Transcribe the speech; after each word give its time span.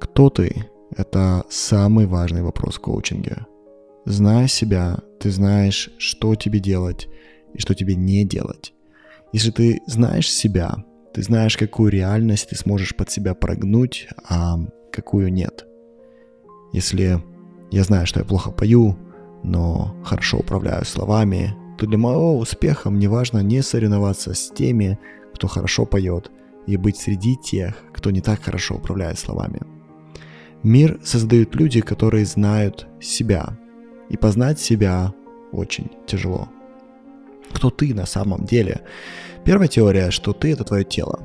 Кто 0.00 0.30
ты? 0.30 0.66
Это 0.96 1.44
самый 1.50 2.06
важный 2.06 2.42
вопрос 2.42 2.76
в 2.76 2.80
коучинге. 2.80 3.46
Зная 4.06 4.48
себя, 4.48 4.98
ты 5.20 5.30
знаешь, 5.30 5.90
что 5.98 6.34
тебе 6.34 6.58
делать 6.58 7.08
и 7.54 7.60
что 7.60 7.74
тебе 7.74 7.94
не 7.94 8.24
делать. 8.24 8.72
Если 9.32 9.50
ты 9.50 9.80
знаешь 9.86 10.32
себя, 10.32 10.74
ты 11.12 11.22
знаешь, 11.22 11.56
какую 11.56 11.92
реальность 11.92 12.48
ты 12.48 12.56
сможешь 12.56 12.96
под 12.96 13.10
себя 13.10 13.34
прогнуть, 13.34 14.08
а 14.28 14.58
какую 14.90 15.32
нет. 15.32 15.66
Если 16.72 17.22
я 17.70 17.84
знаю, 17.84 18.06
что 18.06 18.20
я 18.20 18.24
плохо 18.26 18.50
пою, 18.50 18.96
но 19.44 19.94
хорошо 20.02 20.38
управляю 20.38 20.84
словами, 20.84 21.54
то 21.78 21.86
для 21.86 21.98
моего 21.98 22.38
успеха 22.38 22.90
мне 22.90 23.08
важно 23.08 23.40
не 23.40 23.62
соревноваться 23.62 24.34
с 24.34 24.50
теми, 24.50 24.98
кто 25.34 25.46
хорошо 25.46 25.84
поет, 25.86 26.30
и 26.66 26.76
быть 26.76 26.96
среди 26.96 27.36
тех, 27.36 27.74
кто 27.92 28.10
не 28.10 28.20
так 28.20 28.40
хорошо 28.42 28.76
управляет 28.76 29.18
словами. 29.18 29.60
Мир 30.62 31.00
создают 31.02 31.54
люди, 31.54 31.80
которые 31.80 32.26
знают 32.26 32.86
себя, 33.00 33.56
и 34.10 34.16
познать 34.16 34.60
себя 34.60 35.14
очень 35.52 35.90
тяжело. 36.06 36.48
Кто 37.52 37.70
ты 37.70 37.94
на 37.94 38.06
самом 38.06 38.44
деле? 38.44 38.82
Первая 39.44 39.68
теория, 39.68 40.10
что 40.10 40.32
ты 40.32 40.52
это 40.52 40.64
твое 40.64 40.84
тело. 40.84 41.20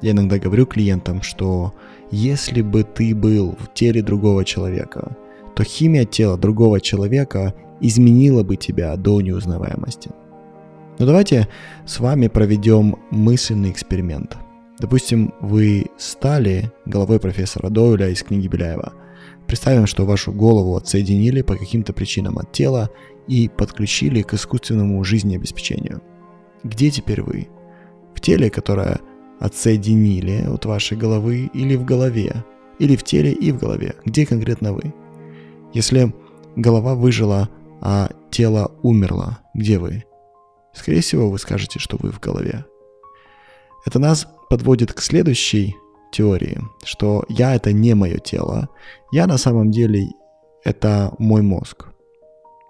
Я 0.00 0.12
иногда 0.12 0.38
говорю 0.38 0.66
клиентам, 0.66 1.22
что 1.22 1.74
если 2.10 2.62
бы 2.62 2.84
ты 2.84 3.14
был 3.14 3.56
в 3.58 3.72
теле 3.74 4.02
другого 4.02 4.44
человека, 4.44 5.16
то 5.54 5.64
химия 5.64 6.04
тела 6.04 6.38
другого 6.38 6.80
человека 6.80 7.54
изменила 7.80 8.42
бы 8.42 8.56
тебя 8.56 8.96
до 8.96 9.20
неузнаваемости. 9.20 10.10
Но 10.98 11.06
давайте 11.06 11.48
с 11.84 11.98
вами 12.00 12.28
проведем 12.28 12.96
мысленный 13.10 13.70
эксперимент. 13.70 14.36
Допустим, 14.82 15.32
вы 15.40 15.86
стали 15.96 16.72
головой 16.86 17.20
профессора 17.20 17.70
Дойля 17.70 18.08
из 18.08 18.24
книги 18.24 18.48
Беляева. 18.48 18.92
Представим, 19.46 19.86
что 19.86 20.04
вашу 20.04 20.32
голову 20.32 20.76
отсоединили 20.76 21.42
по 21.42 21.54
каким-то 21.54 21.92
причинам 21.92 22.36
от 22.38 22.50
тела 22.50 22.90
и 23.28 23.48
подключили 23.48 24.22
к 24.22 24.34
искусственному 24.34 25.04
жизнеобеспечению. 25.04 26.02
Где 26.64 26.90
теперь 26.90 27.22
вы? 27.22 27.46
В 28.12 28.20
теле, 28.20 28.50
которое 28.50 28.98
отсоединили 29.38 30.44
от 30.48 30.64
вашей 30.64 30.98
головы 30.98 31.48
или 31.54 31.76
в 31.76 31.84
голове? 31.84 32.44
Или 32.80 32.96
в 32.96 33.04
теле 33.04 33.30
и 33.30 33.52
в 33.52 33.58
голове? 33.58 33.94
Где 34.04 34.26
конкретно 34.26 34.72
вы? 34.72 34.92
Если 35.72 36.12
голова 36.56 36.96
выжила, 36.96 37.48
а 37.80 38.10
тело 38.32 38.72
умерло, 38.82 39.38
где 39.54 39.78
вы? 39.78 40.02
Скорее 40.74 41.02
всего, 41.02 41.30
вы 41.30 41.38
скажете, 41.38 41.78
что 41.78 41.98
вы 42.00 42.10
в 42.10 42.18
голове. 42.18 42.64
Это 43.84 43.98
нас 43.98 44.26
подводит 44.48 44.92
к 44.92 45.00
следующей 45.00 45.76
теории, 46.12 46.60
что 46.84 47.24
я 47.28 47.54
это 47.54 47.72
не 47.72 47.94
мое 47.94 48.18
тело, 48.18 48.68
я 49.12 49.26
на 49.26 49.38
самом 49.38 49.70
деле 49.70 50.08
это 50.64 51.12
мой 51.18 51.42
мозг. 51.42 51.88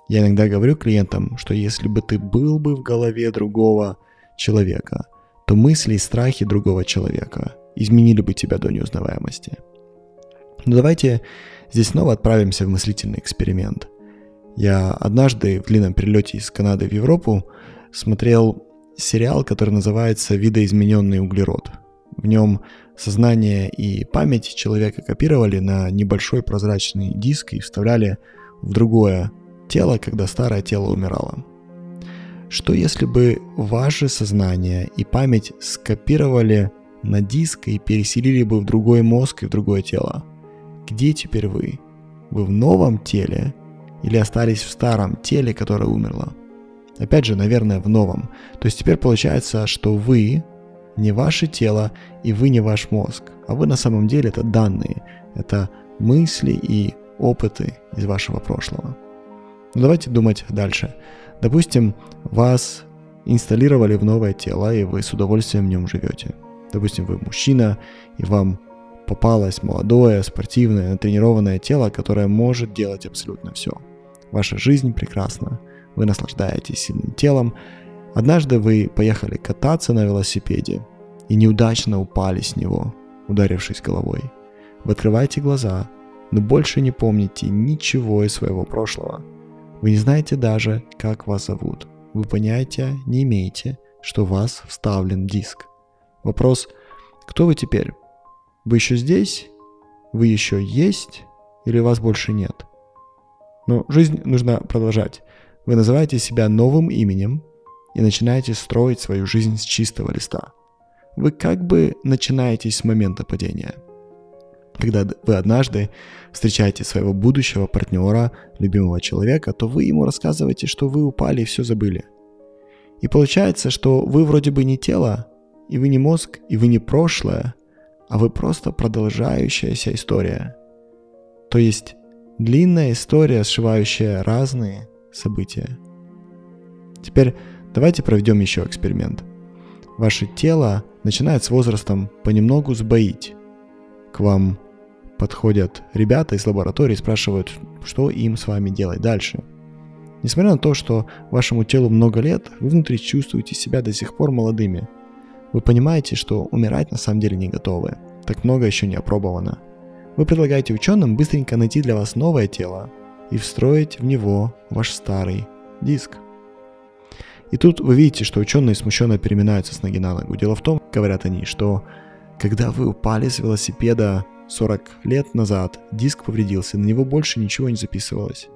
Я 0.08 0.20
иногда 0.20 0.48
говорю 0.48 0.76
клиентам, 0.76 1.36
что 1.38 1.54
если 1.54 1.88
бы 1.88 2.02
ты 2.02 2.18
был 2.18 2.58
бы 2.58 2.76
в 2.76 2.82
голове 2.82 3.30
другого 3.30 3.98
человека, 4.36 5.06
то 5.46 5.54
мысли 5.54 5.94
и 5.94 5.98
страхи 5.98 6.44
другого 6.44 6.84
человека 6.84 7.56
изменили 7.76 8.20
бы 8.20 8.32
тебя 8.34 8.58
до 8.58 8.70
неузнаваемости. 8.70 9.58
Но 10.64 10.76
давайте 10.76 11.22
здесь 11.72 11.88
снова 11.88 12.12
отправимся 12.12 12.66
в 12.66 12.68
мыслительный 12.68 13.18
эксперимент. 13.18 13.88
Я 14.56 14.92
однажды 14.92 15.60
в 15.60 15.66
длинном 15.66 15.94
перелете 15.94 16.38
из 16.38 16.50
Канады 16.50 16.88
в 16.88 16.92
Европу 16.92 17.44
смотрел 17.90 18.66
сериал, 19.02 19.44
который 19.44 19.70
называется 19.70 20.36
«Видоизмененный 20.36 21.20
углерод». 21.20 21.70
В 22.16 22.26
нем 22.26 22.60
сознание 22.96 23.68
и 23.68 24.04
память 24.04 24.54
человека 24.54 25.02
копировали 25.02 25.58
на 25.58 25.90
небольшой 25.90 26.42
прозрачный 26.42 27.12
диск 27.14 27.52
и 27.52 27.60
вставляли 27.60 28.18
в 28.60 28.72
другое 28.72 29.30
тело, 29.68 29.98
когда 29.98 30.26
старое 30.26 30.62
тело 30.62 30.92
умирало. 30.92 31.44
Что 32.48 32.74
если 32.74 33.06
бы 33.06 33.38
ваше 33.56 34.08
сознание 34.08 34.90
и 34.96 35.04
память 35.04 35.52
скопировали 35.60 36.70
на 37.02 37.22
диск 37.22 37.68
и 37.68 37.78
переселили 37.78 38.42
бы 38.42 38.60
в 38.60 38.64
другой 38.66 39.02
мозг 39.02 39.42
и 39.42 39.46
в 39.46 39.48
другое 39.48 39.80
тело? 39.80 40.24
Где 40.86 41.14
теперь 41.14 41.48
вы? 41.48 41.80
Вы 42.30 42.44
в 42.44 42.50
новом 42.50 42.98
теле 42.98 43.54
или 44.02 44.18
остались 44.18 44.62
в 44.62 44.70
старом 44.70 45.16
теле, 45.16 45.54
которое 45.54 45.86
умерло? 45.86 46.34
Опять 47.02 47.24
же, 47.24 47.34
наверное, 47.34 47.80
в 47.80 47.88
новом. 47.88 48.30
То 48.60 48.66
есть 48.66 48.78
теперь 48.78 48.96
получается, 48.96 49.66
что 49.66 49.94
вы 49.94 50.44
не 50.96 51.10
ваше 51.10 51.48
тело 51.48 51.90
и 52.22 52.32
вы 52.32 52.48
не 52.48 52.60
ваш 52.60 52.90
мозг, 52.90 53.24
а 53.48 53.54
вы 53.54 53.66
на 53.66 53.76
самом 53.76 54.06
деле 54.06 54.28
это 54.28 54.44
данные, 54.44 55.02
это 55.34 55.68
мысли 55.98 56.52
и 56.52 56.94
опыты 57.18 57.74
из 57.96 58.04
вашего 58.04 58.38
прошлого. 58.38 58.88
Но 58.88 58.94
ну, 59.74 59.82
давайте 59.82 60.10
думать 60.10 60.44
дальше. 60.48 60.94
Допустим, 61.40 61.94
вас 62.22 62.84
инсталлировали 63.24 63.96
в 63.96 64.04
новое 64.04 64.32
тело, 64.32 64.72
и 64.72 64.84
вы 64.84 65.02
с 65.02 65.12
удовольствием 65.12 65.66
в 65.66 65.70
нем 65.70 65.88
живете. 65.88 66.34
Допустим, 66.72 67.06
вы 67.06 67.18
мужчина, 67.18 67.78
и 68.18 68.24
вам 68.24 68.60
попалось 69.08 69.62
молодое, 69.62 70.22
спортивное, 70.22 70.92
натренированное 70.92 71.58
тело, 71.58 71.90
которое 71.90 72.28
может 72.28 72.74
делать 72.74 73.06
абсолютно 73.06 73.52
все. 73.52 73.72
Ваша 74.30 74.56
жизнь 74.56 74.92
прекрасна, 74.92 75.60
вы 75.96 76.06
наслаждаетесь 76.06 76.78
сильным 76.78 77.12
телом. 77.12 77.54
Однажды 78.14 78.58
вы 78.58 78.90
поехали 78.94 79.36
кататься 79.36 79.92
на 79.92 80.04
велосипеде 80.04 80.86
и 81.28 81.34
неудачно 81.34 82.00
упали 82.00 82.40
с 82.40 82.56
него, 82.56 82.94
ударившись 83.28 83.80
головой. 83.80 84.20
Вы 84.84 84.92
открываете 84.92 85.40
глаза, 85.40 85.88
но 86.30 86.40
больше 86.40 86.80
не 86.80 86.90
помните 86.90 87.48
ничего 87.48 88.24
из 88.24 88.34
своего 88.34 88.64
прошлого. 88.64 89.22
Вы 89.80 89.90
не 89.90 89.96
знаете 89.96 90.36
даже, 90.36 90.84
как 90.98 91.26
вас 91.26 91.46
зовут. 91.46 91.86
Вы 92.14 92.24
понятия 92.24 92.94
не 93.06 93.22
имеете, 93.22 93.78
что 94.00 94.22
у 94.22 94.26
вас 94.26 94.62
вставлен 94.66 95.26
диск. 95.26 95.66
Вопрос, 96.24 96.68
кто 97.26 97.46
вы 97.46 97.54
теперь? 97.54 97.92
Вы 98.64 98.76
еще 98.76 98.96
здесь? 98.96 99.48
Вы 100.12 100.26
еще 100.26 100.62
есть? 100.62 101.24
Или 101.64 101.78
вас 101.78 102.00
больше 102.00 102.32
нет? 102.32 102.66
Но 103.66 103.84
жизнь 103.88 104.20
нужно 104.24 104.58
продолжать. 104.58 105.22
Вы 105.64 105.76
называете 105.76 106.18
себя 106.18 106.48
новым 106.48 106.88
именем 106.90 107.44
и 107.94 108.00
начинаете 108.00 108.54
строить 108.54 109.00
свою 109.00 109.26
жизнь 109.26 109.56
с 109.56 109.62
чистого 109.62 110.12
листа. 110.12 110.52
Вы 111.16 111.30
как 111.30 111.64
бы 111.64 111.94
начинаете 112.04 112.70
с 112.70 112.84
момента 112.84 113.24
падения. 113.24 113.74
Когда 114.74 115.06
вы 115.24 115.36
однажды 115.36 115.90
встречаете 116.32 116.82
своего 116.82 117.12
будущего 117.12 117.66
партнера, 117.66 118.32
любимого 118.58 119.00
человека, 119.00 119.52
то 119.52 119.68
вы 119.68 119.84
ему 119.84 120.04
рассказываете, 120.04 120.66
что 120.66 120.88
вы 120.88 121.04
упали 121.04 121.42
и 121.42 121.44
все 121.44 121.62
забыли. 121.62 122.04
И 123.00 123.08
получается, 123.08 123.70
что 123.70 124.00
вы 124.00 124.24
вроде 124.24 124.50
бы 124.50 124.64
не 124.64 124.78
тело, 124.78 125.28
и 125.68 125.78
вы 125.78 125.88
не 125.88 125.98
мозг, 125.98 126.40
и 126.48 126.56
вы 126.56 126.68
не 126.68 126.78
прошлое, 126.78 127.54
а 128.08 128.18
вы 128.18 128.30
просто 128.30 128.72
продолжающаяся 128.72 129.92
история. 129.94 130.56
То 131.50 131.58
есть 131.58 131.94
длинная 132.38 132.92
история, 132.92 133.44
сшивающая 133.44 134.22
разные 134.22 134.88
события. 135.12 135.78
Теперь 137.02 137.34
давайте 137.74 138.02
проведем 138.02 138.40
еще 138.40 138.62
эксперимент. 138.62 139.24
Ваше 139.98 140.26
тело 140.26 140.84
начинает 141.04 141.44
с 141.44 141.50
возрастом 141.50 142.10
понемногу 142.24 142.74
сбоить. 142.74 143.34
К 144.12 144.20
вам 144.20 144.58
подходят 145.18 145.82
ребята 145.94 146.34
из 146.34 146.46
лаборатории 146.46 146.94
и 146.94 146.96
спрашивают, 146.96 147.52
что 147.84 148.10
им 148.10 148.36
с 148.36 148.46
вами 148.46 148.70
делать 148.70 149.00
дальше. 149.00 149.42
Несмотря 150.22 150.52
на 150.52 150.58
то, 150.58 150.74
что 150.74 151.06
вашему 151.30 151.64
телу 151.64 151.88
много 151.88 152.20
лет, 152.20 152.50
вы 152.60 152.68
внутри 152.68 152.98
чувствуете 152.98 153.54
себя 153.54 153.82
до 153.82 153.92
сих 153.92 154.16
пор 154.16 154.30
молодыми. 154.30 154.88
Вы 155.52 155.60
понимаете, 155.60 156.16
что 156.16 156.44
умирать 156.44 156.90
на 156.90 156.96
самом 156.96 157.20
деле 157.20 157.36
не 157.36 157.48
готовы. 157.48 157.96
Так 158.24 158.44
много 158.44 158.66
еще 158.66 158.86
не 158.86 158.94
опробовано. 158.94 159.58
Вы 160.16 160.24
предлагаете 160.26 160.74
ученым 160.74 161.16
быстренько 161.16 161.56
найти 161.56 161.82
для 161.82 161.94
вас 161.94 162.14
новое 162.14 162.46
тело, 162.46 162.90
и 163.32 163.38
встроить 163.38 163.98
в 163.98 164.04
него 164.04 164.54
ваш 164.70 164.90
старый 164.90 165.46
диск. 165.80 166.18
И 167.50 167.56
тут 167.56 167.80
вы 167.80 167.94
видите, 167.94 168.24
что 168.24 168.40
ученые 168.40 168.74
смущенно 168.74 169.18
переминаются 169.18 169.74
с 169.74 169.82
ноги 169.82 169.98
на 169.98 170.14
ногу. 170.14 170.36
Дело 170.36 170.54
в 170.54 170.62
том, 170.62 170.80
говорят 170.92 171.24
они, 171.24 171.44
что 171.44 171.82
когда 172.38 172.70
вы 172.70 172.88
упали 172.88 173.28
с 173.28 173.38
велосипеда 173.38 174.24
40 174.48 174.82
лет 175.04 175.34
назад, 175.34 175.80
диск 175.92 176.24
повредился, 176.24 176.78
на 176.78 176.84
него 176.84 177.04
больше 177.04 177.40
ничего 177.40 177.68
не 177.68 177.76
записывалось. 177.76 178.48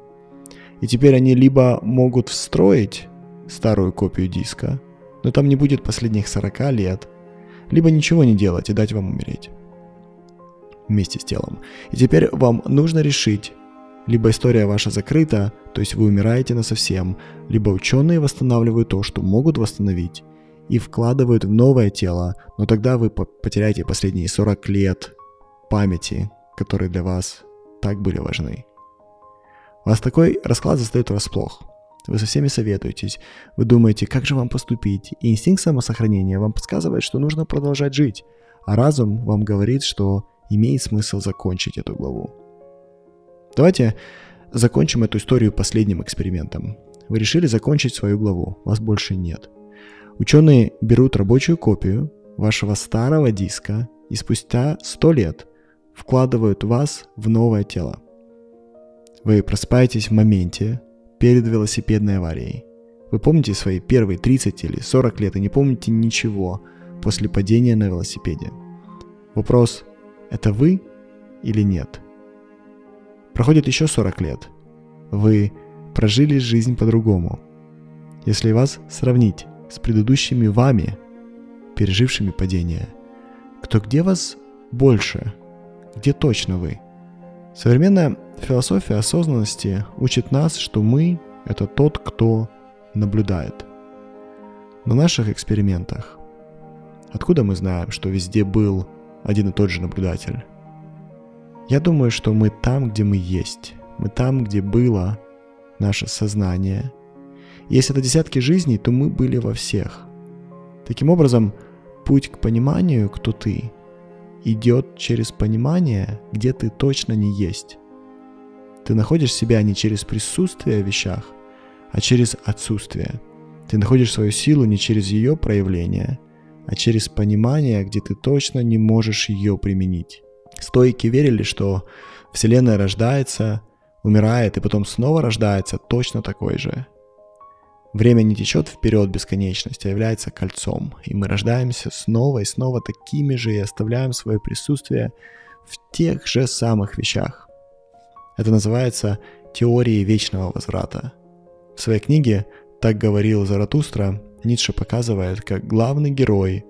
И 0.80 0.86
теперь 0.86 1.14
они 1.14 1.34
либо 1.34 1.78
могут 1.82 2.28
встроить 2.28 3.08
старую 3.48 3.92
копию 3.92 4.28
диска, 4.28 4.80
но 5.24 5.30
там 5.30 5.48
не 5.48 5.56
будет 5.56 5.82
последних 5.82 6.28
40 6.28 6.72
лет, 6.72 7.08
либо 7.70 7.90
ничего 7.90 8.24
не 8.24 8.34
делать 8.34 8.68
и 8.68 8.74
дать 8.74 8.92
вам 8.92 9.10
умереть 9.10 9.50
вместе 10.88 11.18
с 11.18 11.24
телом. 11.24 11.60
И 11.90 11.96
теперь 11.96 12.28
вам 12.30 12.62
нужно 12.66 13.00
решить, 13.00 13.52
либо 14.06 14.30
история 14.30 14.66
ваша 14.66 14.90
закрыта, 14.90 15.52
то 15.74 15.80
есть 15.80 15.94
вы 15.94 16.06
умираете 16.06 16.54
на 16.54 16.62
совсем, 16.62 17.16
либо 17.48 17.70
ученые 17.70 18.20
восстанавливают 18.20 18.88
то, 18.88 19.02
что 19.02 19.22
могут 19.22 19.58
восстановить, 19.58 20.24
и 20.68 20.78
вкладывают 20.78 21.44
в 21.44 21.52
новое 21.52 21.90
тело, 21.90 22.34
но 22.58 22.66
тогда 22.66 22.98
вы 22.98 23.10
потеряете 23.10 23.84
последние 23.84 24.28
40 24.28 24.68
лет 24.68 25.14
памяти 25.70 26.30
которые 26.56 26.88
для 26.88 27.02
вас 27.02 27.42
так 27.80 28.00
были 28.00 28.18
важны. 28.18 28.64
Вас 29.84 30.00
такой 30.00 30.40
расклад 30.42 30.78
застает 30.78 31.10
врасплох. 31.10 31.62
Вы 32.08 32.18
со 32.18 32.26
всеми 32.26 32.48
советуетесь, 32.48 33.18
вы 33.56 33.64
думаете, 33.64 34.06
как 34.06 34.24
же 34.24 34.34
вам 34.34 34.48
поступить, 34.48 35.12
и 35.20 35.32
инстинкт 35.32 35.62
самосохранения 35.62 36.38
вам 36.38 36.52
подсказывает, 36.52 37.02
что 37.02 37.18
нужно 37.18 37.44
продолжать 37.44 37.94
жить, 37.94 38.24
а 38.64 38.76
разум 38.76 39.24
вам 39.24 39.42
говорит, 39.42 39.82
что 39.82 40.24
имеет 40.48 40.82
смысл 40.82 41.20
закончить 41.20 41.78
эту 41.78 41.96
главу. 41.96 42.45
Давайте 43.56 43.96
закончим 44.52 45.02
эту 45.02 45.16
историю 45.16 45.50
последним 45.50 46.02
экспериментом. 46.02 46.76
Вы 47.08 47.18
решили 47.18 47.46
закончить 47.46 47.94
свою 47.94 48.18
главу, 48.18 48.58
вас 48.64 48.80
больше 48.80 49.16
нет. 49.16 49.48
Ученые 50.18 50.72
берут 50.82 51.16
рабочую 51.16 51.56
копию 51.56 52.12
вашего 52.36 52.74
старого 52.74 53.32
диска 53.32 53.88
и 54.10 54.14
спустя 54.14 54.76
100 54.82 55.12
лет 55.12 55.46
вкладывают 55.94 56.64
вас 56.64 57.08
в 57.16 57.30
новое 57.30 57.64
тело. 57.64 58.00
Вы 59.24 59.42
просыпаетесь 59.42 60.08
в 60.08 60.12
моменте 60.12 60.80
перед 61.18 61.46
велосипедной 61.46 62.18
аварией. 62.18 62.64
Вы 63.10 63.18
помните 63.18 63.54
свои 63.54 63.80
первые 63.80 64.18
30 64.18 64.64
или 64.64 64.80
40 64.80 65.20
лет 65.20 65.36
и 65.36 65.40
не 65.40 65.48
помните 65.48 65.90
ничего 65.90 66.62
после 67.02 67.28
падения 67.28 67.74
на 67.74 67.84
велосипеде. 67.84 68.50
Вопрос, 69.34 69.84
это 70.30 70.52
вы 70.52 70.82
или 71.42 71.62
нет? 71.62 72.00
Проходит 73.36 73.66
еще 73.66 73.86
40 73.86 74.20
лет. 74.22 74.48
Вы 75.10 75.52
прожили 75.94 76.38
жизнь 76.38 76.74
по-другому. 76.74 77.38
Если 78.24 78.50
вас 78.50 78.80
сравнить 78.88 79.46
с 79.68 79.78
предыдущими 79.78 80.46
вами, 80.46 80.96
пережившими 81.76 82.30
падение, 82.30 82.88
кто 83.62 83.78
где 83.78 84.02
вас 84.02 84.38
больше? 84.72 85.34
Где 85.96 86.14
точно 86.14 86.56
вы? 86.56 86.80
Современная 87.54 88.16
философия 88.38 88.94
осознанности 88.94 89.84
учит 89.98 90.32
нас, 90.32 90.56
что 90.56 90.82
мы— 90.82 91.20
это 91.44 91.66
тот, 91.66 91.98
кто 91.98 92.48
наблюдает. 92.94 93.66
На 94.86 94.94
наших 94.94 95.28
экспериментах 95.28 96.18
откуда 97.12 97.44
мы 97.44 97.54
знаем, 97.54 97.90
что 97.90 98.08
везде 98.08 98.44
был 98.44 98.88
один 99.24 99.50
и 99.50 99.52
тот 99.52 99.68
же 99.68 99.82
наблюдатель? 99.82 100.42
Я 101.68 101.80
думаю, 101.80 102.10
что 102.10 102.32
мы 102.32 102.50
там, 102.50 102.90
где 102.90 103.02
мы 103.02 103.16
есть. 103.16 103.74
Мы 103.98 104.08
там, 104.08 104.44
где 104.44 104.62
было 104.62 105.18
наше 105.78 106.06
сознание. 106.06 106.92
Если 107.68 107.92
это 107.92 108.02
десятки 108.02 108.38
жизней, 108.38 108.78
то 108.78 108.92
мы 108.92 109.08
были 109.08 109.38
во 109.38 109.52
всех. 109.52 110.06
Таким 110.86 111.10
образом, 111.10 111.52
путь 112.04 112.28
к 112.28 112.38
пониманию, 112.38 113.08
кто 113.10 113.32
ты, 113.32 113.72
идет 114.44 114.96
через 114.96 115.32
понимание, 115.32 116.20
где 116.30 116.52
ты 116.52 116.70
точно 116.70 117.14
не 117.14 117.36
есть. 117.36 117.78
Ты 118.84 118.94
находишь 118.94 119.32
себя 119.32 119.60
не 119.62 119.74
через 119.74 120.04
присутствие 120.04 120.84
в 120.84 120.86
вещах, 120.86 121.24
а 121.90 122.00
через 122.00 122.36
отсутствие. 122.44 123.20
Ты 123.68 123.78
находишь 123.78 124.12
свою 124.12 124.30
силу 124.30 124.64
не 124.64 124.78
через 124.78 125.08
ее 125.08 125.36
проявление, 125.36 126.20
а 126.66 126.76
через 126.76 127.08
понимание, 127.08 127.82
где 127.82 128.00
ты 128.00 128.14
точно 128.14 128.60
не 128.60 128.78
можешь 128.78 129.28
ее 129.28 129.58
применить. 129.58 130.22
Стойки 130.58 131.06
верили, 131.06 131.42
что 131.42 131.86
Вселенная 132.32 132.78
рождается, 132.78 133.62
умирает 134.02 134.56
и 134.56 134.60
потом 134.60 134.84
снова 134.84 135.22
рождается 135.22 135.78
точно 135.78 136.22
такой 136.22 136.58
же. 136.58 136.86
Время 137.92 138.22
не 138.22 138.34
течет 138.34 138.68
вперед 138.68 139.08
бесконечности, 139.08 139.86
а 139.86 139.90
является 139.90 140.30
кольцом, 140.30 140.94
и 141.04 141.14
мы 141.14 141.28
рождаемся 141.28 141.90
снова 141.90 142.40
и 142.40 142.44
снова 142.44 142.82
такими 142.82 143.36
же 143.36 143.54
и 143.54 143.58
оставляем 143.58 144.12
свое 144.12 144.38
присутствие 144.38 145.12
в 145.66 145.76
тех 145.92 146.26
же 146.26 146.46
самых 146.46 146.98
вещах. 146.98 147.48
Это 148.36 148.50
называется 148.50 149.18
теорией 149.54 150.04
вечного 150.04 150.52
возврата. 150.52 151.14
В 151.74 151.80
своей 151.80 152.00
книге 152.00 152.46
«Так 152.80 152.98
говорил 152.98 153.46
Заратустра» 153.46 154.22
Ницше 154.44 154.72
показывает, 154.72 155.40
как 155.40 155.66
главный 155.66 156.10
герой 156.10 156.64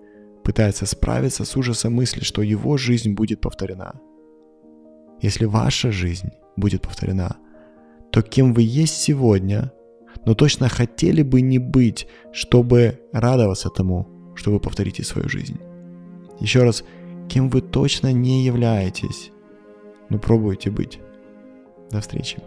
пытается 0.47 0.87
справиться 0.87 1.45
с 1.45 1.57
ужасом 1.57 1.95
мысли, 1.95 2.25
что 2.25 2.43
его 2.43 2.77
жизнь 2.77 3.13
будет 3.13 3.41
повторена. 3.41 3.93
Если 5.21 5.45
ваша 5.45 5.93
жизнь 5.93 6.31
будет 6.57 6.83
повторена, 6.83 7.37
то 8.11 8.23
кем 8.23 8.55
вы 8.55 8.63
есть 8.63 8.97
сегодня– 8.97 9.73
но 10.27 10.35
точно 10.35 10.69
хотели 10.69 11.23
бы 11.23 11.41
не 11.41 11.59
быть, 11.59 12.09
чтобы 12.33 13.01
радоваться 13.13 13.71
тому, 13.71 14.07
что 14.35 14.51
вы 14.51 14.61
повторите 14.61 15.05
свою 15.05 15.29
жизнь. 15.29 15.59
Еще 16.41 16.63
раз, 16.63 16.85
кем 17.29 17.49
вы 17.49 17.61
точно 17.63 18.13
не 18.13 18.45
являетесь, 18.45 19.31
но 20.11 20.19
пробуйте 20.19 20.71
быть. 20.71 21.01
До 21.91 22.01
встречи. 22.01 22.39